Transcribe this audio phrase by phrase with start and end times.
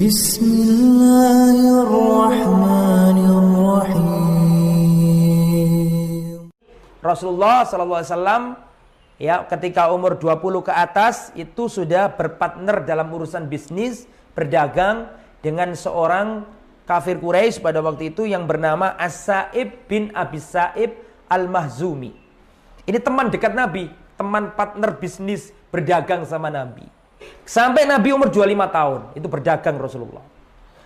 [0.00, 1.56] بسم الله
[1.86, 4.10] الرحمن الرحيم
[6.98, 8.42] Rasulullah Sallallahu Alaihi Wasallam
[9.22, 15.06] ya ketika umur 20 ke atas itu sudah berpartner dalam urusan bisnis berdagang
[15.38, 16.44] dengan seorang
[16.84, 20.98] kafir Quraisy pada waktu itu yang bernama As-Sa'ib bin Abi Sa'ib
[21.30, 22.10] Al-Mahzumi.
[22.90, 23.86] Ini teman dekat Nabi,
[24.18, 26.93] teman partner bisnis berdagang sama Nabi.
[27.45, 30.25] Sampai Nabi umur 25 tahun itu berdagang Rasulullah.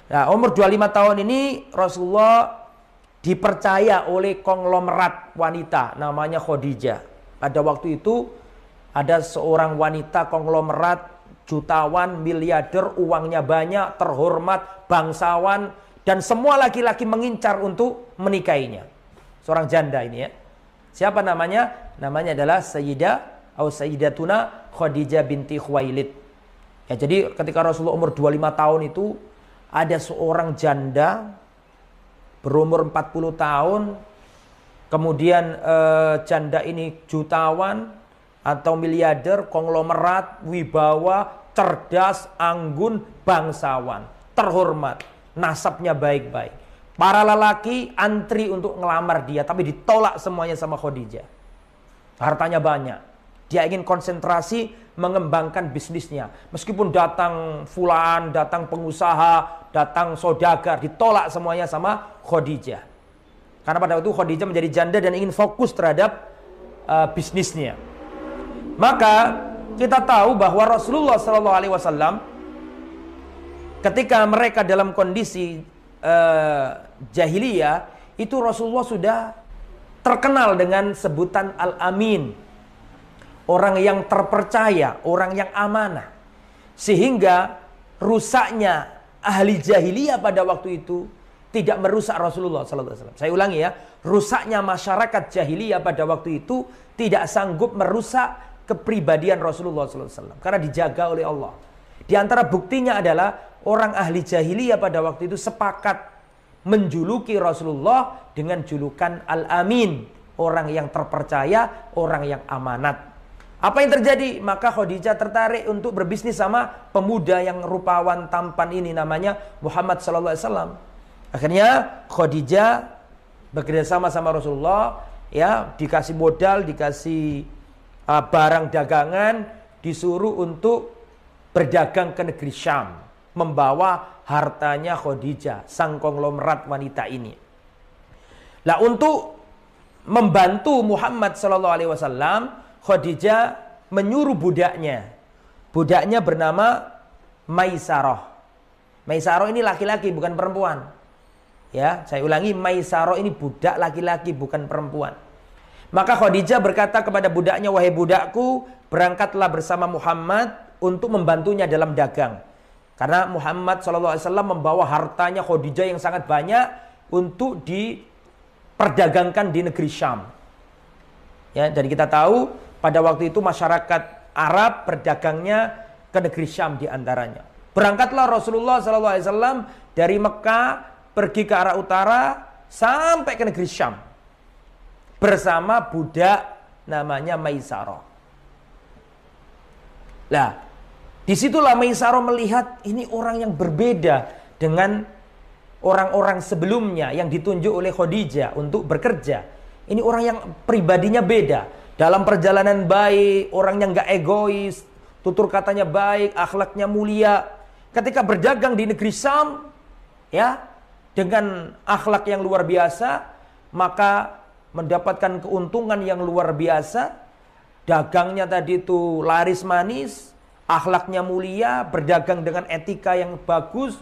[0.09, 2.67] Nah, umur 25 tahun ini Rasulullah
[3.19, 6.99] dipercaya oleh konglomerat wanita namanya Khadijah.
[7.39, 8.27] Pada waktu itu
[8.91, 15.71] ada seorang wanita konglomerat jutawan, miliarder, uangnya banyak, terhormat, bangsawan
[16.03, 18.85] dan semua laki-laki mengincar untuk menikahinya.
[19.45, 20.29] Seorang janda ini ya.
[20.93, 21.93] Siapa namanya?
[22.01, 26.15] Namanya adalah Sayyidah atau Sayyidatuna Khadijah binti Khuwailid.
[26.87, 29.19] Ya, jadi ketika Rasulullah umur 25 tahun itu
[29.67, 31.35] ada seorang janda
[32.39, 33.81] berumur 40 tahun
[34.87, 37.91] kemudian eh, janda ini jutawan
[38.47, 45.03] atau miliarder, konglomerat, wibawa, cerdas, anggun, bangsawan, terhormat,
[45.35, 46.55] nasabnya baik-baik.
[46.95, 51.27] Para lelaki antri untuk ngelamar dia tapi ditolak semuanya sama Khadijah.
[52.23, 53.08] Hartanya banyak.
[53.49, 56.29] Dia ingin konsentrasi mengembangkan bisnisnya.
[56.53, 62.85] Meskipun datang fulan, datang pengusaha, datang saudagar, ditolak semuanya sama Khadijah.
[63.65, 66.29] Karena pada waktu Khadijah menjadi janda dan ingin fokus terhadap
[66.85, 67.73] uh, bisnisnya.
[68.77, 69.39] Maka
[69.79, 72.13] kita tahu bahwa Rasulullah Shallallahu Alaihi Wasallam
[73.79, 75.63] ketika mereka dalam kondisi
[76.03, 76.67] uh,
[77.15, 77.87] jahiliyah
[78.19, 79.17] itu Rasulullah sudah
[80.03, 82.48] terkenal dengan sebutan Al-Amin
[83.49, 86.13] orang yang terpercaya, orang yang amanah.
[86.77, 87.59] Sehingga
[87.97, 91.09] rusaknya ahli jahiliyah pada waktu itu
[91.49, 93.17] tidak merusak Rasulullah SAW.
[93.17, 93.73] Saya ulangi ya,
[94.05, 101.25] rusaknya masyarakat jahiliyah pada waktu itu tidak sanggup merusak kepribadian Rasulullah SAW karena dijaga oleh
[101.25, 101.57] Allah.
[102.05, 106.21] Di antara buktinya adalah orang ahli jahiliyah pada waktu itu sepakat
[106.69, 110.05] menjuluki Rasulullah dengan julukan Al-Amin,
[110.37, 113.08] orang yang terpercaya, orang yang amanat.
[113.59, 114.39] Apa yang terjadi?
[114.39, 120.43] Maka Khadijah tertarik untuk berbisnis sama pemuda yang rupawan tampan ini namanya Muhammad sallallahu alaihi
[120.47, 120.69] wasallam.
[121.35, 121.69] Akhirnya
[122.07, 122.87] Khadijah
[123.51, 127.43] bekerja sama sama Rasulullah ya, dikasih modal, dikasih
[128.07, 129.43] uh, barang dagangan,
[129.83, 130.95] disuruh untuk
[131.51, 132.95] berdagang ke negeri Syam,
[133.35, 137.35] membawa hartanya Khadijah, sang konglomerat wanita ini.
[138.63, 139.35] Lah untuk
[140.07, 142.41] membantu Muhammad sallallahu alaihi wasallam
[142.83, 143.57] Khadijah
[143.91, 145.09] menyuruh budaknya.
[145.69, 146.97] Budaknya bernama
[147.49, 148.29] Maisarah.
[149.09, 150.85] Maisarah ini laki-laki bukan perempuan.
[151.73, 155.13] Ya, saya ulangi Maisarah ini budak laki-laki bukan perempuan.
[155.89, 162.37] Maka Khadijah berkata kepada budaknya, "Wahai budakku, berangkatlah bersama Muhammad untuk membantunya dalam dagang."
[162.93, 166.69] Karena Muhammad SAW membawa hartanya Khadijah yang sangat banyak
[167.09, 170.29] untuk diperdagangkan di negeri Syam.
[171.57, 177.43] Ya, dan kita tahu pada waktu itu masyarakat Arab berdagangnya ke negeri Syam di antaranya.
[177.75, 180.67] Berangkatlah Rasulullah SAW dari Mekah
[181.13, 182.21] pergi ke arah utara
[182.71, 183.93] sampai ke negeri Syam
[185.19, 186.39] bersama budak
[186.87, 188.01] namanya Maisarah.
[190.29, 190.51] Lah,
[191.27, 195.03] di situlah Maisarah melihat ini orang yang berbeda dengan
[195.83, 199.45] orang-orang sebelumnya yang ditunjuk oleh Khadijah untuk bekerja.
[199.89, 200.37] Ini orang yang
[200.69, 201.61] pribadinya beda
[201.99, 204.87] dalam perjalanan baik, orang yang gak egois,
[205.19, 207.43] tutur katanya baik, akhlaknya mulia.
[207.91, 209.67] Ketika berdagang di negeri Sam,
[210.31, 210.63] ya,
[211.11, 213.27] dengan akhlak yang luar biasa,
[213.75, 214.39] maka
[214.71, 217.19] mendapatkan keuntungan yang luar biasa.
[217.83, 220.31] Dagangnya tadi itu laris manis,
[220.71, 223.99] akhlaknya mulia, berdagang dengan etika yang bagus,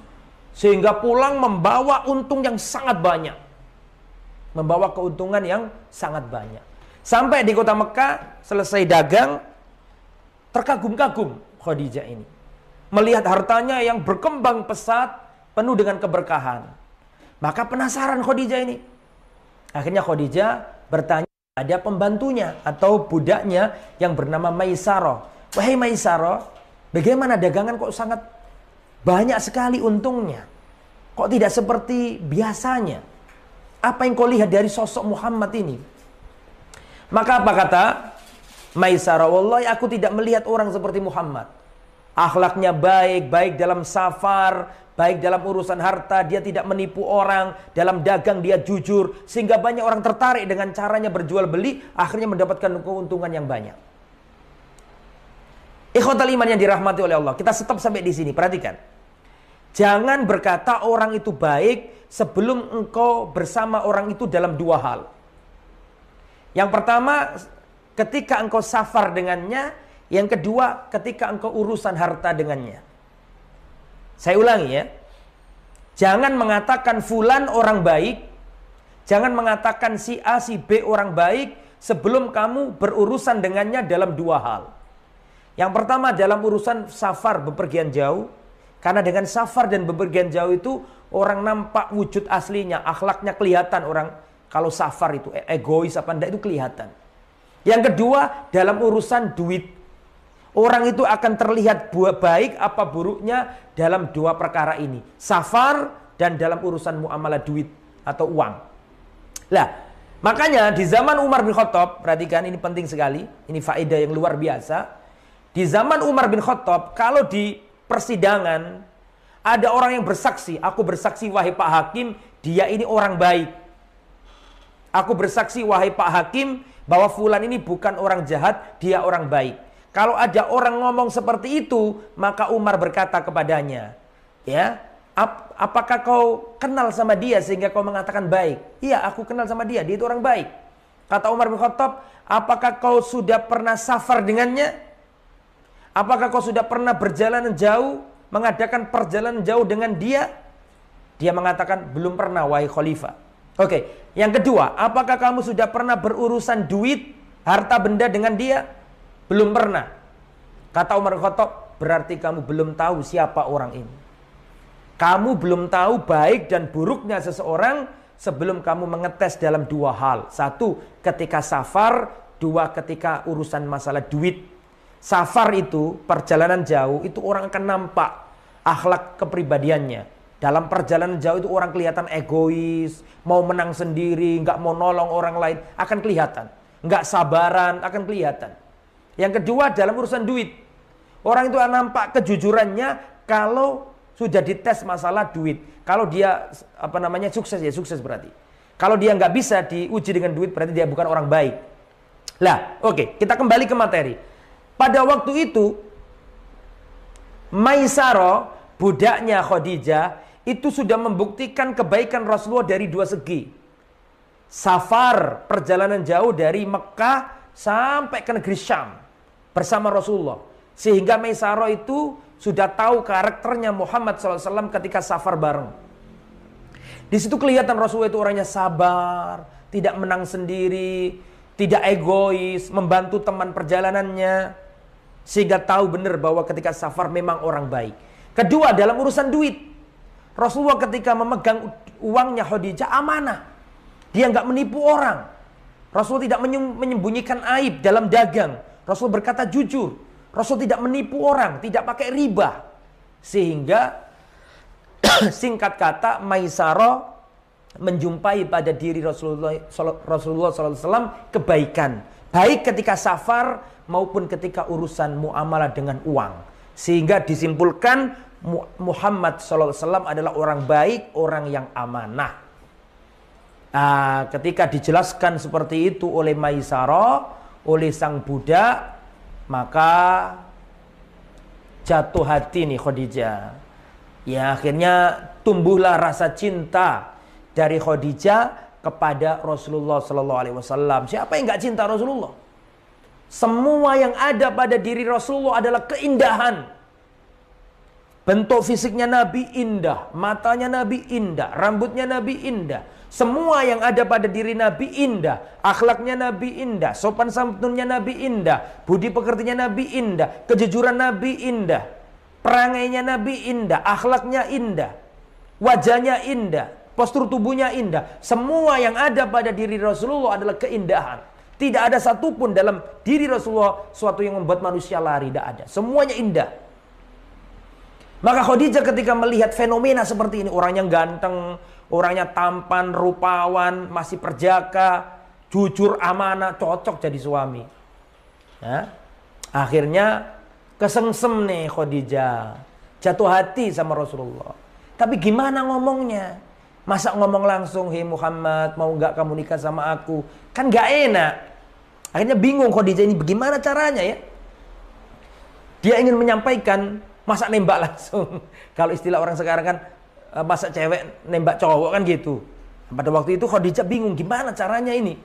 [0.54, 3.33] sehingga pulang membawa untung yang sangat banyak.
[4.54, 6.67] Membawa keuntungan yang sangat banyak.
[7.07, 9.39] Sampai di kota Mekah, selesai dagang,
[10.51, 12.27] terkagum-kagum Khadijah ini.
[12.92, 15.15] Melihat hartanya yang berkembang pesat,
[15.56, 16.68] penuh dengan keberkahan.
[17.39, 18.83] Maka penasaran Khadijah ini.
[19.71, 20.51] Akhirnya Khadijah
[20.92, 23.71] bertanya ada pembantunya atau budaknya
[24.03, 25.31] yang bernama Maisaro.
[25.56, 26.44] Wahai Maisaro,
[26.92, 28.19] bagaimana dagangan kok sangat
[29.07, 30.44] banyak sekali untungnya?
[31.15, 33.00] Kok tidak seperti biasanya?
[33.80, 35.95] Apa yang kau lihat dari sosok Muhammad ini?
[37.07, 37.83] Maka apa kata
[38.75, 39.25] Maisara?
[39.25, 41.48] Wallahi aku tidak melihat orang seperti Muhammad.
[42.18, 48.42] akhlaknya baik, baik dalam safar, baik dalam urusan harta, dia tidak menipu orang, dalam dagang
[48.42, 53.77] dia jujur, sehingga banyak orang tertarik dengan caranya berjual beli, akhirnya mendapatkan keuntungan yang banyak.
[55.94, 57.38] Ikhwatal iman yang dirahmati oleh Allah.
[57.38, 58.74] Kita stop sampai di sini, perhatikan.
[59.77, 65.17] Jangan berkata orang itu baik sebelum engkau bersama orang itu dalam dua hal.
[66.56, 67.36] Yang pertama,
[67.98, 69.74] ketika engkau safar dengannya,
[70.08, 72.80] yang kedua, ketika engkau urusan harta dengannya.
[74.16, 74.86] Saya ulangi ya.
[75.98, 78.22] Jangan mengatakan fulan orang baik,
[79.10, 84.64] jangan mengatakan si A si B orang baik sebelum kamu berurusan dengannya dalam dua hal.
[85.58, 88.30] Yang pertama dalam urusan safar bepergian jauh,
[88.78, 94.14] karena dengan safar dan bepergian jauh itu orang nampak wujud aslinya, akhlaknya kelihatan orang
[94.48, 96.90] kalau safar itu e- egois apa enggak itu kelihatan.
[97.68, 99.76] Yang kedua dalam urusan duit.
[100.58, 105.06] Orang itu akan terlihat buah baik apa buruknya dalam dua perkara ini.
[105.20, 107.70] Safar dan dalam urusan muamalah duit
[108.02, 108.54] atau uang.
[109.54, 109.68] Lah,
[110.26, 114.98] makanya di zaman Umar bin Khattab, perhatikan ini penting sekali, ini faedah yang luar biasa.
[115.54, 118.82] Di zaman Umar bin Khattab, kalau di persidangan
[119.46, 123.67] ada orang yang bersaksi, aku bersaksi wahai Pak Hakim, dia ini orang baik.
[124.92, 129.60] Aku bersaksi wahai Pak Hakim bahwa fulan ini bukan orang jahat, dia orang baik.
[129.92, 133.98] Kalau ada orang ngomong seperti itu, maka Umar berkata kepadanya,
[134.48, 134.80] ya,
[135.18, 136.25] ap apakah kau
[136.62, 138.62] kenal sama dia sehingga kau mengatakan baik?
[138.80, 140.48] Iya, aku kenal sama dia, dia itu orang baik.
[141.10, 144.75] Kata Umar bin Khattab, apakah kau sudah pernah safar dengannya?
[145.98, 150.30] Apakah kau sudah pernah berjalan jauh, mengadakan perjalanan jauh dengan dia?
[151.18, 153.26] Dia mengatakan, belum pernah wahai khalifah.
[153.57, 158.69] Oke, yang kedua, apakah kamu sudah pernah berurusan duit, harta benda dengan dia?
[159.25, 159.89] Belum pernah.
[160.69, 163.94] Kata Umar Khattab, berarti kamu belum tahu siapa orang ini.
[164.98, 170.30] Kamu belum tahu baik dan buruknya seseorang sebelum kamu mengetes dalam dua hal.
[170.33, 172.25] Satu, ketika safar.
[172.38, 174.45] Dua, ketika urusan masalah duit.
[175.01, 178.10] Safar itu, perjalanan jauh, itu orang akan nampak
[178.62, 180.17] akhlak kepribadiannya.
[180.38, 185.57] Dalam perjalanan jauh itu orang kelihatan egois, mau menang sendiri, nggak mau nolong orang lain,
[185.74, 186.45] akan kelihatan.
[186.86, 188.54] Nggak sabaran, akan kelihatan.
[189.18, 190.54] Yang kedua dalam urusan duit.
[191.25, 195.57] Orang itu nampak kejujurannya kalau sudah dites masalah duit.
[195.81, 198.30] Kalau dia apa namanya sukses ya sukses berarti.
[198.78, 201.57] Kalau dia nggak bisa diuji dengan duit berarti dia bukan orang baik.
[202.38, 204.13] Lah, oke, okay, kita kembali ke materi.
[204.78, 205.74] Pada waktu itu
[207.50, 213.52] Maisaro, budaknya Khadijah, itu sudah membuktikan kebaikan Rasulullah dari dua segi.
[214.48, 218.96] Safar, perjalanan jauh dari Mekah sampai ke negeri Syam
[219.52, 220.40] bersama Rasulullah.
[220.72, 225.68] Sehingga Maisaro itu sudah tahu karakternya Muhammad SAW ketika safar bareng.
[227.12, 231.20] Di situ kelihatan Rasulullah itu orangnya sabar, tidak menang sendiri,
[231.60, 234.56] tidak egois, membantu teman perjalanannya,
[235.28, 237.96] sehingga tahu benar bahwa ketika safar memang orang baik.
[238.32, 239.76] Kedua, dalam urusan duit.
[240.38, 243.42] Rasulullah ketika memegang uangnya Khadijah amanah.
[244.13, 245.25] Dia nggak menipu orang.
[245.89, 246.45] Rasul tidak
[246.78, 248.62] menyembunyikan aib dalam dagang.
[248.86, 249.98] Rasul berkata jujur.
[250.30, 252.62] Rasul tidak menipu orang, tidak pakai riba.
[253.18, 254.06] Sehingga
[255.42, 257.17] singkat kata Maisaro
[257.82, 259.58] menjumpai pada diri Rasulullah
[260.06, 262.06] Rasulullah SAW kebaikan.
[262.29, 266.46] Baik ketika safar maupun ketika urusan muamalah dengan uang.
[266.77, 268.13] Sehingga disimpulkan
[268.77, 272.34] Muhammad SAW adalah orang baik, orang yang amanah.
[273.74, 277.29] Nah, ketika dijelaskan seperti itu oleh Maisaro,
[277.67, 278.98] oleh sang budak,
[279.50, 279.94] maka
[281.86, 283.39] jatuh hati nih Khadijah.
[284.27, 284.94] Ya akhirnya
[285.46, 287.15] tumbuhlah rasa cinta
[287.56, 291.08] dari Khadijah kepada Rasulullah Sallallahu Alaihi Wasallam.
[291.08, 292.32] Siapa yang nggak cinta Rasulullah?
[293.27, 296.76] Semua yang ada pada diri Rasulullah adalah keindahan.
[298.27, 302.84] Bentuk fisiknya Nabi indah, matanya Nabi indah, rambutnya Nabi indah.
[303.07, 309.15] Semua yang ada pada diri Nabi indah, akhlaknya Nabi indah, sopan santunnya Nabi indah, budi
[309.15, 311.88] pekertinya Nabi indah, kejujuran Nabi indah,
[312.43, 314.91] perangainya Nabi indah, akhlaknya indah,
[315.63, 316.67] wajahnya indah,
[317.00, 318.19] postur tubuhnya indah.
[318.19, 321.24] Semua yang ada pada diri Rasulullah adalah keindahan.
[321.55, 325.31] Tidak ada satupun dalam diri Rasulullah suatu yang membuat manusia lari.
[325.31, 325.63] Tidak ada.
[325.65, 326.66] Semuanya indah.
[328.17, 330.50] Maka Khadijah ketika melihat fenomena seperti ini.
[330.50, 331.62] Orangnya ganteng,
[331.93, 335.21] orangnya tampan, rupawan, masih perjaka,
[335.53, 337.63] jujur, amanah, cocok jadi suami.
[338.62, 338.89] Ya.
[339.53, 340.38] Akhirnya
[340.77, 342.62] Kesengsem nih Khadijah.
[343.01, 344.53] Jatuh hati sama Rasulullah.
[344.93, 346.38] Tapi gimana ngomongnya?
[346.86, 350.21] Masa ngomong langsung, hei Muhammad, mau nggak kamu nikah sama aku?
[350.53, 351.33] Kan nggak enak.
[352.13, 354.17] Akhirnya bingung Khadijah ini bagaimana caranya ya?
[355.81, 358.39] Dia ingin menyampaikan, masa nembak langsung.
[358.77, 359.77] Kalau istilah orang sekarang kan,
[360.31, 362.39] eh, masa cewek nembak cowok kan gitu.
[362.88, 365.19] Pada waktu itu Khadijah bingung gimana caranya ini.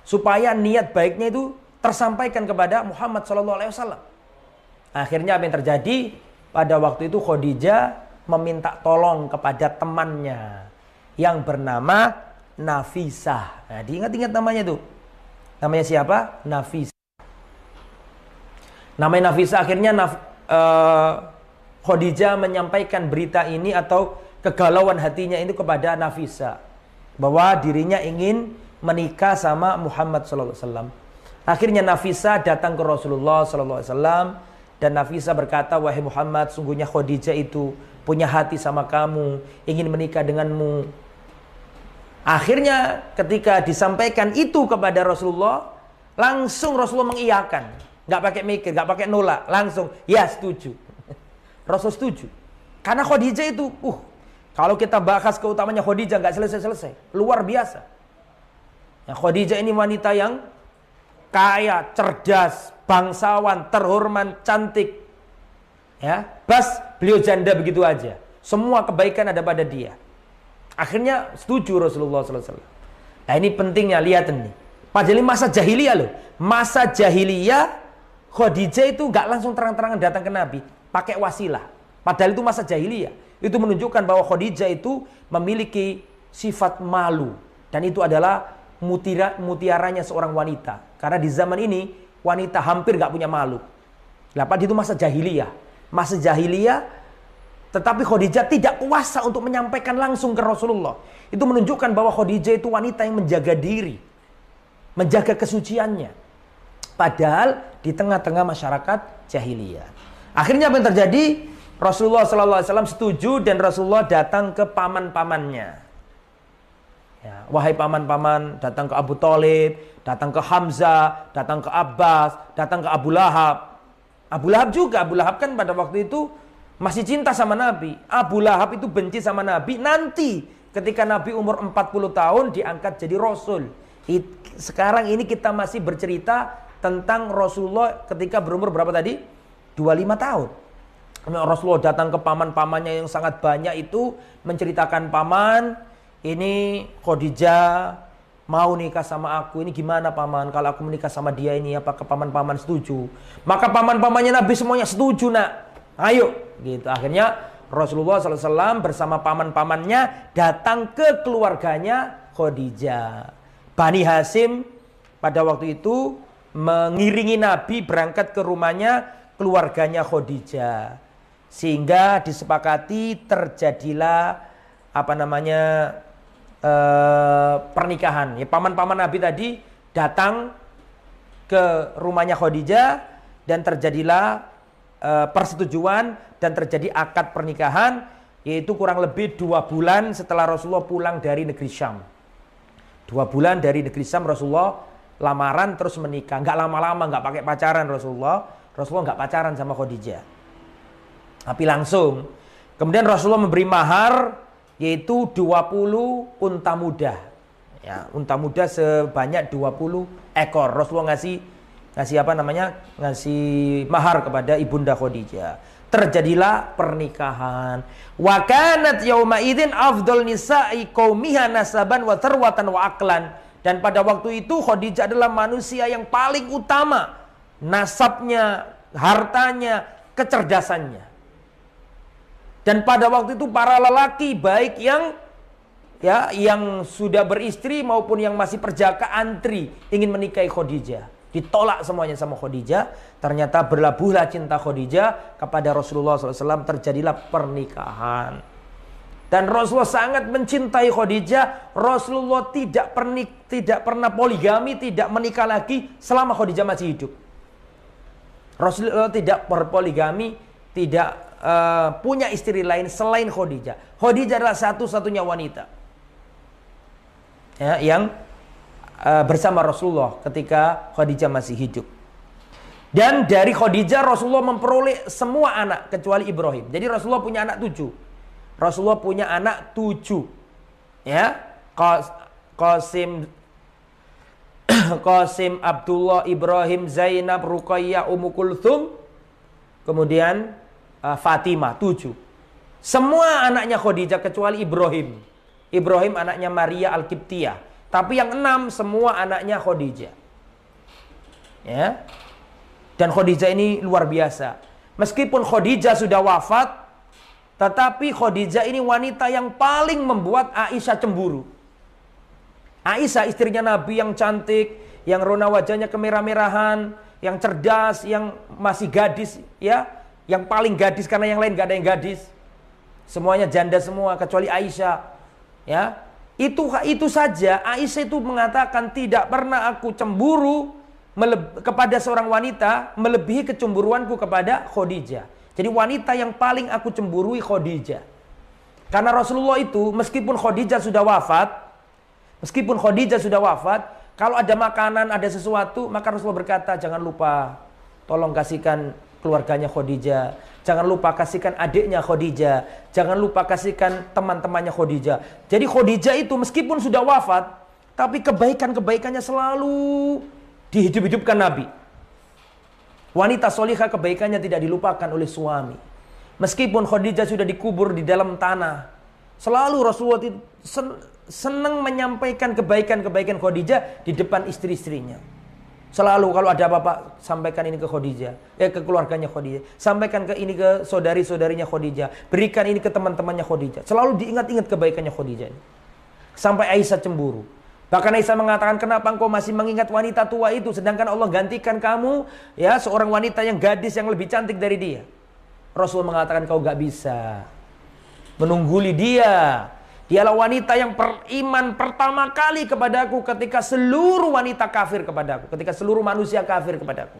[0.00, 1.52] Supaya niat baiknya itu
[1.84, 4.00] tersampaikan kepada Muhammad SAW.
[4.96, 5.96] Akhirnya apa yang terjadi?
[6.56, 10.72] Pada waktu itu Khadijah meminta tolong kepada temannya
[11.20, 12.16] yang bernama
[12.56, 13.68] Nafisah.
[13.68, 14.80] Nah, diingat-ingat namanya tuh.
[15.60, 16.40] Namanya siapa?
[16.48, 16.96] Nafisah.
[18.96, 20.16] Namanya Nafisah akhirnya Naf,
[20.50, 21.12] uh,
[21.86, 26.58] Khadijah menyampaikan berita ini atau kegalauan hatinya itu kepada Nafisah
[27.18, 30.90] bahwa dirinya ingin menikah sama Muhammad wasallam.
[31.46, 34.42] Akhirnya Nafisa datang ke Rasulullah wasallam
[34.82, 37.72] dan Nafisa berkata, "Wahai Muhammad, sungguhnya Khadijah itu
[38.02, 40.90] punya hati sama kamu, ingin menikah denganmu."
[42.26, 45.70] Akhirnya ketika disampaikan itu kepada Rasulullah,
[46.18, 47.70] langsung Rasulullah mengiyakan.
[48.06, 50.70] Gak pakai mikir, gak pakai nolak, langsung ya setuju.
[51.70, 52.26] Rasul setuju.
[52.86, 53.98] Karena Khadijah itu, uh,
[54.54, 57.82] kalau kita bahas keutamanya Khadijah gak selesai-selesai, luar biasa.
[59.10, 60.38] Ya, Khadijah ini wanita yang
[61.34, 65.02] kaya, cerdas, bangsawan, terhormat, cantik.
[65.98, 68.22] Ya, bas beliau janda begitu aja.
[68.38, 69.98] Semua kebaikan ada pada dia.
[70.78, 72.62] Akhirnya setuju Rasulullah SAW.
[73.26, 74.52] Nah ini pentingnya lihat ini.
[74.94, 76.10] Padahal masa jahiliyah loh.
[76.38, 77.85] Masa jahiliyah
[78.36, 80.60] Khadijah itu gak langsung terang-terangan datang ke Nabi.
[80.92, 81.64] Pakai wasilah.
[82.04, 83.40] Padahal itu masa jahiliyah.
[83.40, 87.32] Itu menunjukkan bahwa Khadijah itu memiliki sifat malu.
[87.72, 88.52] Dan itu adalah
[88.84, 91.00] mutira, mutiaranya seorang wanita.
[91.00, 93.56] Karena di zaman ini wanita hampir gak punya malu.
[94.36, 95.48] Lapan itu masa jahiliyah.
[95.88, 96.84] Masa jahiliyah
[97.72, 100.96] tetapi Khadijah tidak kuasa untuk menyampaikan langsung ke Rasulullah.
[101.32, 103.96] Itu menunjukkan bahwa Khadijah itu wanita yang menjaga diri.
[104.96, 106.25] Menjaga kesuciannya.
[106.96, 109.86] Padahal di tengah-tengah masyarakat jahiliyah.
[110.32, 111.24] Akhirnya apa yang terjadi?
[111.76, 115.84] Rasulullah SAW setuju dan Rasulullah datang ke paman-pamannya.
[117.20, 119.76] Ya, wahai paman-paman, datang ke Abu Talib,
[120.06, 123.76] datang ke Hamzah, datang ke Abbas, datang ke Abu Lahab.
[124.32, 126.32] Abu Lahab juga, Abu Lahab kan pada waktu itu
[126.80, 127.92] masih cinta sama Nabi.
[128.08, 129.76] Abu Lahab itu benci sama Nabi.
[129.76, 131.72] Nanti ketika Nabi umur 40
[132.12, 133.68] tahun diangkat jadi Rasul.
[134.56, 139.18] Sekarang ini kita masih bercerita tentang Rasulullah ketika berumur berapa tadi?
[139.76, 140.48] 25 tahun.
[141.26, 144.14] Rasulullah datang ke paman-pamannya yang sangat banyak itu
[144.46, 145.74] menceritakan paman
[146.22, 147.98] ini Khadijah
[148.46, 149.62] mau nikah sama aku.
[149.66, 150.54] Ini gimana paman?
[150.54, 153.10] Kalau aku menikah sama dia ini apakah paman-paman setuju?
[153.42, 155.66] Maka paman-pamannya Nabi semuanya setuju nak.
[155.98, 156.30] Ayo,
[156.62, 156.86] gitu.
[156.86, 163.34] Akhirnya Rasulullah SAW bersama paman-pamannya datang ke keluarganya Khadijah.
[163.74, 164.62] Bani Hasim
[165.18, 166.22] pada waktu itu
[166.56, 170.96] mengiringi Nabi berangkat ke rumahnya keluarganya Khadijah.
[171.52, 174.40] Sehingga disepakati terjadilah
[174.96, 175.92] apa namanya
[176.66, 178.40] Eh, pernikahan.
[178.42, 179.48] Ya paman-paman Nabi tadi
[179.94, 180.50] datang
[181.46, 183.06] ke rumahnya Khadijah
[183.46, 184.50] dan terjadilah
[184.98, 188.02] uh, persetujuan dan terjadi akad pernikahan
[188.42, 192.02] yaitu kurang lebih dua bulan setelah Rasulullah pulang dari negeri Syam.
[193.06, 194.74] Dua bulan dari negeri Syam Rasulullah
[195.20, 196.40] lamaran terus menikah.
[196.40, 198.44] Nggak lama-lama, nggak pakai pacaran Rasulullah.
[198.76, 200.22] Rasulullah nggak pacaran sama Khadijah.
[201.46, 202.26] Tapi langsung.
[202.76, 204.36] Kemudian Rasulullah memberi mahar
[204.76, 207.14] yaitu 20 unta muda.
[207.80, 210.68] Ya, unta muda sebanyak 20 ekor.
[210.74, 211.40] Rasulullah ngasih
[211.96, 212.76] ngasih apa namanya?
[213.00, 213.42] ngasih
[213.88, 215.56] mahar kepada Ibunda Khadijah.
[215.88, 217.80] Terjadilah pernikahan.
[218.20, 223.45] Wa kanat yauma idzin afdal nisa'i qaumiha nasaban wa tarwatan wa aklan.
[223.66, 227.18] Dan pada waktu itu Khadijah adalah manusia yang paling utama
[227.58, 231.02] nasabnya, hartanya, kecerdasannya.
[232.62, 235.18] Dan pada waktu itu para lelaki baik yang
[235.98, 241.10] ya yang sudah beristri maupun yang masih perjaka antri ingin menikahi Khadijah.
[241.34, 242.94] Ditolak semuanya sama Khadijah.
[243.18, 246.62] Ternyata berlabuhlah cinta Khadijah kepada Rasulullah SAW.
[246.62, 248.55] Terjadilah pernikahan.
[249.36, 251.76] Dan Rasulullah sangat mencintai Khadijah.
[251.76, 257.12] Rasulullah tidak pernik, tidak pernah poligami, tidak menikah lagi selama Khadijah masih hidup.
[258.56, 260.40] Rasulullah tidak berpoligami,
[260.72, 264.00] tidak uh, punya istri lain selain Khadijah.
[264.00, 265.68] Khadijah adalah satu-satunya wanita
[267.60, 268.08] ya, yang
[269.04, 271.84] uh, bersama Rasulullah ketika Khadijah masih hidup.
[272.88, 276.72] Dan dari Khadijah Rasulullah memperoleh semua anak kecuali Ibrahim.
[276.72, 278.05] Jadi Rasulullah punya anak tujuh.
[278.56, 280.24] Rasulullah punya anak tujuh.
[281.06, 281.38] Ya,
[282.56, 283.30] Qasim
[285.06, 288.94] Qasim, Abdullah, Ibrahim, Zainab, Ruqayyah, Ummu Kulthum,
[289.86, 290.54] kemudian
[291.02, 292.14] uh, Fatimah, tujuh.
[292.82, 295.18] Semua anaknya Khadijah kecuali Ibrahim.
[295.74, 297.58] Ibrahim anaknya Maria Al-Qibtiyah.
[297.90, 300.14] Tapi yang enam semua anaknya Khadijah.
[301.66, 302.06] Ya.
[302.94, 304.62] Dan Khadijah ini luar biasa.
[304.96, 306.85] Meskipun Khadijah sudah wafat,
[307.56, 311.48] tetapi Khadijah ini wanita yang paling membuat Aisyah cemburu.
[312.84, 314.76] Aisyah istrinya Nabi yang cantik,
[315.08, 316.92] yang rona wajahnya kemerah-merahan,
[317.24, 319.88] yang cerdas, yang masih gadis, ya,
[320.28, 322.20] yang paling gadis karena yang lain gak ada yang gadis.
[323.08, 324.96] Semuanya janda semua kecuali Aisyah.
[325.64, 326.04] Ya.
[326.36, 330.76] Itu itu saja Aisyah itu mengatakan tidak pernah aku cemburu
[331.64, 335.35] kepada seorang wanita melebihi kecemburuanku kepada Khadijah.
[335.56, 338.04] Jadi wanita yang paling aku cemburui Khadijah.
[338.92, 341.66] Karena Rasulullah itu meskipun Khadijah sudah wafat,
[342.44, 343.80] Meskipun Khadijah sudah wafat,
[344.16, 347.56] kalau ada makanan, ada sesuatu, maka Rasulullah berkata, jangan lupa
[348.04, 348.92] tolong kasihkan
[349.24, 350.36] keluarganya Khadijah.
[350.66, 352.90] Jangan lupa kasihkan adiknya Khadijah.
[352.92, 355.48] Jangan lupa kasihkan teman-temannya Khadijah.
[355.48, 357.48] Jadi Khadijah itu meskipun sudah wafat,
[357.96, 360.20] tapi kebaikan-kebaikannya selalu
[360.68, 361.64] dihidup-hidupkan Nabi.
[363.16, 365.72] Wanita solihah kebaikannya tidak dilupakan oleh suami.
[366.36, 368.92] Meskipun Khadijah sudah dikubur di dalam tanah,
[369.40, 370.20] selalu Rasulullah
[371.24, 375.16] senang menyampaikan kebaikan-kebaikan Khadijah di depan istri-istrinya.
[375.96, 380.52] Selalu kalau ada apa-apa sampaikan ini ke Khadijah, eh ke keluarganya Khadijah, sampaikan ke ini
[380.52, 383.88] ke saudari-saudarinya Khadijah, berikan ini ke teman-temannya Khadijah.
[383.88, 385.56] Selalu diingat-ingat kebaikannya Khadijah.
[386.36, 387.48] Sampai Aisyah cemburu.
[387.86, 392.26] Bahkan Aisyah mengatakan, "Kenapa engkau masih mengingat wanita tua itu sedangkan Allah gantikan kamu
[392.58, 395.02] ya seorang wanita yang gadis yang lebih cantik dari dia?"
[395.70, 397.46] Rasul mengatakan, "Kau gak bisa
[398.36, 399.70] menungguli dia
[400.06, 405.50] Dialah wanita yang beriman pertama kali kepadaku ketika seluruh wanita kafir kepadaku.
[405.50, 407.18] Ketika seluruh manusia kafir kepadaku.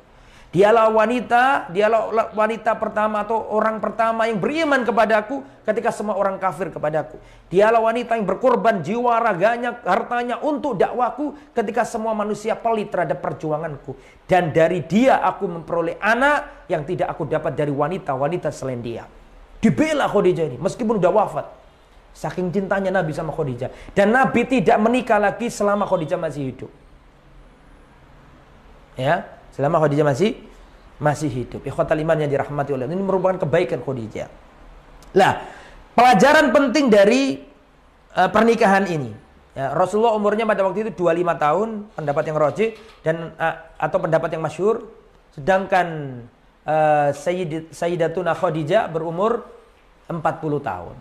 [0.55, 6.71] Dialah wanita, dialah wanita pertama atau orang pertama yang beriman kepadaku ketika semua orang kafir
[6.73, 7.19] kepadaku.
[7.51, 13.99] Dialah wanita yang berkorban jiwa raganya, hartanya untuk dakwaku ketika semua manusia pelit terhadap perjuanganku.
[14.25, 19.05] Dan dari dia aku memperoleh anak yang tidak aku dapat dari wanita-wanita selain dia.
[19.61, 21.47] Dibela Khadijah ini meskipun sudah wafat.
[22.17, 23.93] Saking cintanya Nabi sama Khadijah.
[23.93, 26.73] Dan Nabi tidak menikah lagi selama Khadijah masih hidup.
[28.97, 30.37] Ya, selama Khadijah masih
[31.01, 31.64] masih hidup.
[31.64, 34.29] Ikhwatal iman yang dirahmati oleh ini merupakan kebaikan Khadijah.
[35.16, 35.33] Lah,
[35.97, 37.40] pelajaran penting dari
[38.12, 39.12] uh, pernikahan ini.
[39.57, 42.66] Ya, Rasulullah umurnya pada waktu itu 25 tahun, pendapat yang roji
[43.01, 44.85] dan uh, atau pendapat yang masyur.
[45.33, 46.21] Sedangkan
[46.69, 49.49] uh, Sayyid, Sayyidatuna Khadijah berumur
[50.09, 50.21] 40
[50.61, 50.97] tahun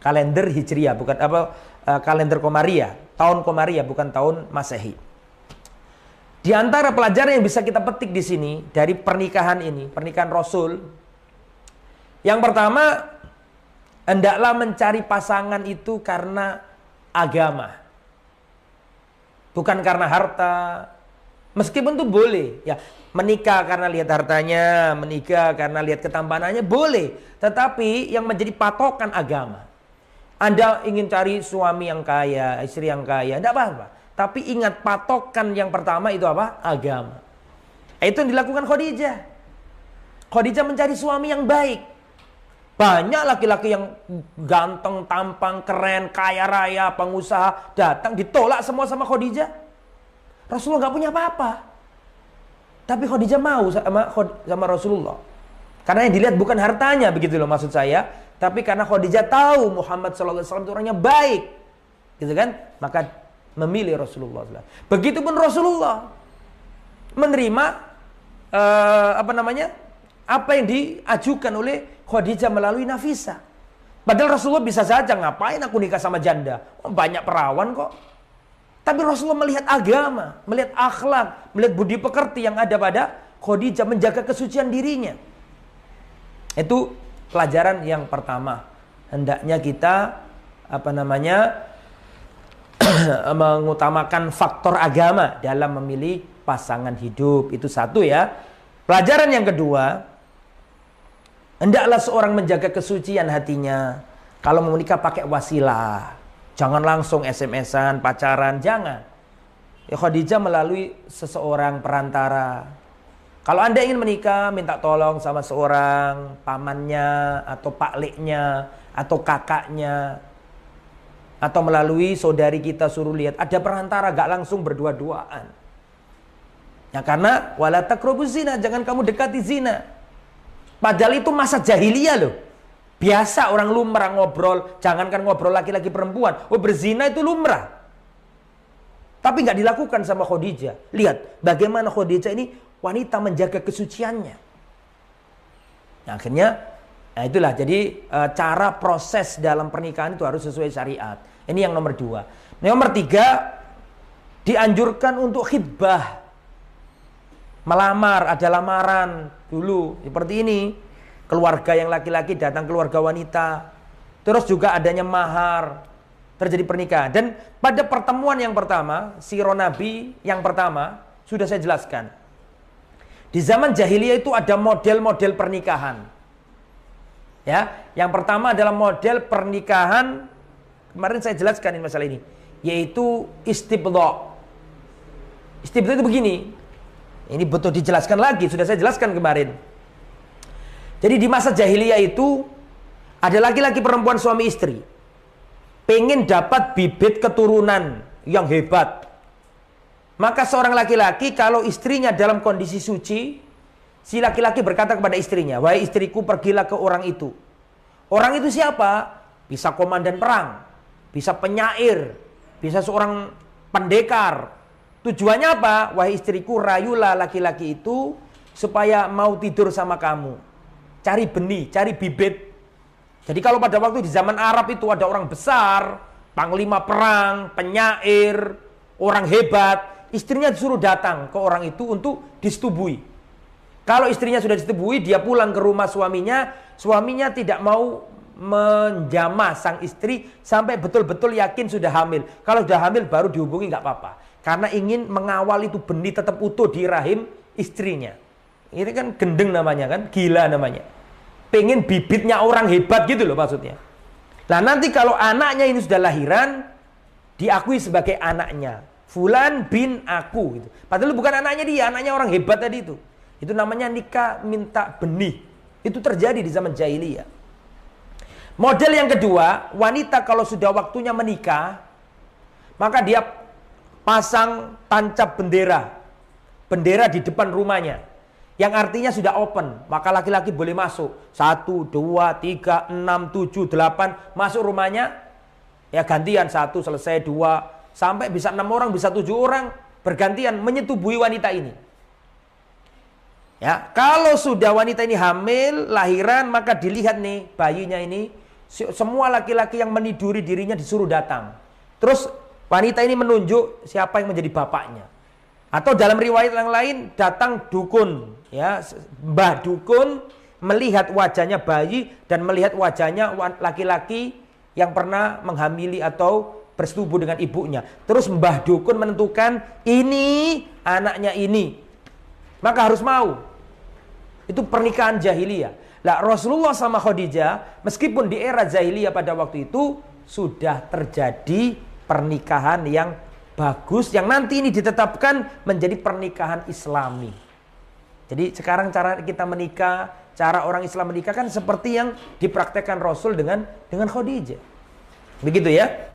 [0.00, 1.40] kalender Hijriah bukan apa
[1.86, 4.96] uh, kalender Komariah, tahun Komariah bukan tahun Masehi.
[6.40, 10.80] Di antara pelajaran yang bisa kita petik di sini dari pernikahan ini, pernikahan Rasul,
[12.24, 13.12] yang pertama
[14.08, 16.64] hendaklah mencari pasangan itu karena
[17.12, 17.76] agama.
[19.52, 20.56] Bukan karena harta.
[21.50, 22.78] Meskipun itu boleh, ya
[23.10, 27.10] menikah karena lihat hartanya, menikah karena lihat ketampanannya boleh,
[27.42, 29.66] tetapi yang menjadi patokan agama.
[30.38, 33.99] Anda ingin cari suami yang kaya, istri yang kaya, tidak apa-apa.
[34.20, 36.60] Tapi ingat patokan yang pertama itu apa?
[36.60, 37.24] Agama.
[38.04, 39.16] Itu yang dilakukan Khadijah.
[40.28, 41.80] Khadijah mencari suami yang baik.
[42.76, 43.96] Banyak laki-laki yang
[44.44, 49.48] ganteng, tampang, keren, kaya raya, pengusaha datang ditolak semua sama Khadijah.
[50.52, 51.50] Rasulullah nggak punya apa-apa.
[52.84, 54.12] Tapi Khadijah mau sama,
[54.44, 55.16] sama Rasulullah.
[55.88, 58.04] Karena yang dilihat bukan hartanya begitu loh maksud saya,
[58.36, 61.56] tapi karena Khadijah tahu Muhammad SAW itu orangnya baik.
[62.20, 62.52] Gitu kan?
[62.84, 63.19] Maka
[63.58, 64.46] memilih Rasulullah.
[64.86, 66.10] Begitupun Rasulullah
[67.14, 67.64] menerima
[68.54, 69.74] uh, apa namanya?
[70.30, 73.42] Apa yang diajukan oleh Khadijah melalui Nafisa.
[74.06, 76.62] Padahal Rasulullah bisa saja ngapain aku nikah sama janda?
[76.82, 77.90] Oh, banyak perawan kok.
[78.86, 83.02] Tapi Rasulullah melihat agama, melihat akhlak, melihat budi pekerti yang ada pada
[83.38, 85.14] Khadijah menjaga kesucian dirinya.
[86.58, 86.94] Itu
[87.30, 88.66] pelajaran yang pertama.
[89.10, 89.94] Hendaknya kita
[90.70, 91.69] apa namanya
[93.40, 97.52] mengutamakan faktor agama dalam memilih pasangan hidup.
[97.54, 98.30] Itu satu ya.
[98.88, 100.02] Pelajaran yang kedua,
[101.62, 104.02] hendaklah seorang menjaga kesucian hatinya.
[104.40, 106.16] Kalau mau menikah pakai wasilah.
[106.56, 109.00] Jangan langsung SMS-an, pacaran, jangan.
[109.88, 112.68] Ya Khadijah melalui seseorang perantara.
[113.40, 120.20] Kalau Anda ingin menikah, minta tolong sama seorang pamannya atau pakliknya atau kakaknya
[121.40, 125.48] atau melalui saudari kita suruh lihat ada perantara gak langsung berdua-duaan.
[126.90, 129.86] Ya karena wala takrobu zina, jangan kamu dekati zina.
[130.82, 132.34] Padahal itu masa jahiliyah loh.
[133.00, 136.36] Biasa orang lumrah ngobrol, jangankan ngobrol laki-laki perempuan.
[136.52, 137.80] Oh berzina itu lumrah.
[139.20, 140.92] Tapi nggak dilakukan sama Khadijah.
[140.92, 144.36] Lihat bagaimana Khadijah ini wanita menjaga kesuciannya.
[146.08, 146.48] Nah, akhirnya
[147.10, 151.20] nah itulah jadi e, cara proses dalam pernikahan itu harus sesuai syariat.
[151.48, 152.24] Ini yang nomor dua.
[152.60, 153.56] Nomor tiga
[154.44, 156.20] dianjurkan untuk khidbah.
[157.64, 160.60] Melamar, ada lamaran dulu seperti ini.
[161.30, 163.70] Keluarga yang laki-laki datang keluarga wanita.
[164.26, 165.86] Terus juga adanya mahar,
[166.40, 167.10] terjadi pernikahan.
[167.12, 167.24] Dan
[167.60, 172.08] pada pertemuan yang pertama, siro Nabi yang pertama, sudah saya jelaskan.
[173.30, 176.02] Di zaman jahiliyah itu ada model-model pernikahan.
[177.44, 180.29] Ya, yang pertama adalah model pernikahan
[180.92, 182.18] kemarin saya jelaskan ini masalah ini,
[182.64, 184.30] yaitu istibdha.
[185.64, 186.34] Istibdha itu begini.
[187.30, 189.54] Ini betul dijelaskan lagi, sudah saya jelaskan kemarin.
[191.00, 192.42] Jadi di masa jahiliyah itu
[193.22, 194.82] ada laki-laki perempuan suami istri.
[195.86, 199.08] Pengen dapat bibit keturunan yang hebat.
[200.20, 203.40] Maka seorang laki-laki kalau istrinya dalam kondisi suci,
[204.04, 207.32] si laki-laki berkata kepada istrinya, "Wahai istriku, pergilah ke orang itu."
[208.12, 209.22] Orang itu siapa?
[209.48, 210.60] Bisa komandan perang,
[211.10, 212.14] bisa penyair,
[212.62, 213.30] bisa seorang
[213.70, 214.54] pendekar.
[215.00, 215.76] Tujuannya apa?
[215.96, 218.14] Wahai istriku, rayulah laki-laki itu
[218.52, 220.36] supaya mau tidur sama kamu.
[221.00, 222.52] Cari benih, cari bibit.
[223.24, 225.96] Jadi kalau pada waktu di zaman Arab itu ada orang besar,
[226.36, 228.36] panglima perang, penyair,
[229.00, 233.00] orang hebat, istrinya disuruh datang ke orang itu untuk disetubui.
[233.88, 238.09] Kalau istrinya sudah disetubui, dia pulang ke rumah suaminya, suaminya tidak mau
[238.40, 242.24] menjamah sang istri sampai betul-betul yakin sudah hamil.
[242.40, 244.16] Kalau sudah hamil baru dihubungi nggak apa-apa.
[244.40, 247.28] Karena ingin mengawal itu benih tetap utuh di rahim
[247.60, 248.16] istrinya.
[248.72, 250.80] Ini kan gendeng namanya kan, gila namanya.
[251.52, 253.76] Pengen bibitnya orang hebat gitu loh maksudnya.
[254.48, 256.64] Nah nanti kalau anaknya ini sudah lahiran,
[257.36, 258.88] diakui sebagai anaknya.
[259.10, 260.68] Fulan bin aku gitu.
[260.88, 262.96] Padahal bukan anaknya dia, anaknya orang hebat tadi itu.
[263.42, 265.42] Itu namanya nikah minta benih.
[265.82, 267.39] Itu terjadi di zaman jahiliyah.
[268.60, 271.80] Model yang kedua, wanita kalau sudah waktunya menikah,
[272.76, 273.24] maka dia
[274.04, 275.96] pasang tancap bendera.
[276.68, 278.04] Bendera di depan rumahnya.
[278.60, 279.88] Yang artinya sudah open.
[279.88, 281.32] Maka laki-laki boleh masuk.
[281.32, 284.12] Satu, dua, tiga, enam, tujuh, delapan.
[284.36, 285.16] Masuk rumahnya.
[285.88, 286.52] Ya gantian.
[286.52, 289.74] Satu selesai, dua, Sampai bisa enam orang, bisa tujuh orang
[290.06, 291.74] bergantian menyetubui wanita ini.
[293.60, 298.32] Ya, kalau sudah wanita ini hamil, lahiran, maka dilihat nih bayinya ini
[298.70, 301.58] semua laki-laki yang meniduri dirinya disuruh datang.
[301.98, 302.30] Terus
[302.70, 305.04] wanita ini menunjuk siapa yang menjadi bapaknya.
[305.74, 308.82] Atau dalam riwayat yang lain datang dukun, ya,
[309.22, 310.22] mbah dukun
[310.62, 314.36] melihat wajahnya bayi dan melihat wajahnya laki-laki
[314.78, 317.84] yang pernah menghamili atau bersetubuh dengan ibunya.
[318.08, 321.76] Terus Mbah Dukun menentukan ini anaknya ini.
[322.64, 323.44] Maka harus mau.
[324.48, 325.76] Itu pernikahan jahiliyah.
[326.00, 331.76] Lah Rasulullah sama Khadijah meskipun di era jahiliyah pada waktu itu sudah terjadi
[332.08, 333.12] pernikahan yang
[333.52, 337.28] bagus yang nanti ini ditetapkan menjadi pernikahan Islami.
[338.32, 343.68] Jadi sekarang cara kita menikah, cara orang Islam menikah kan seperti yang dipraktekkan Rasul dengan
[343.92, 344.56] dengan Khadijah.
[345.44, 346.08] Begitu ya.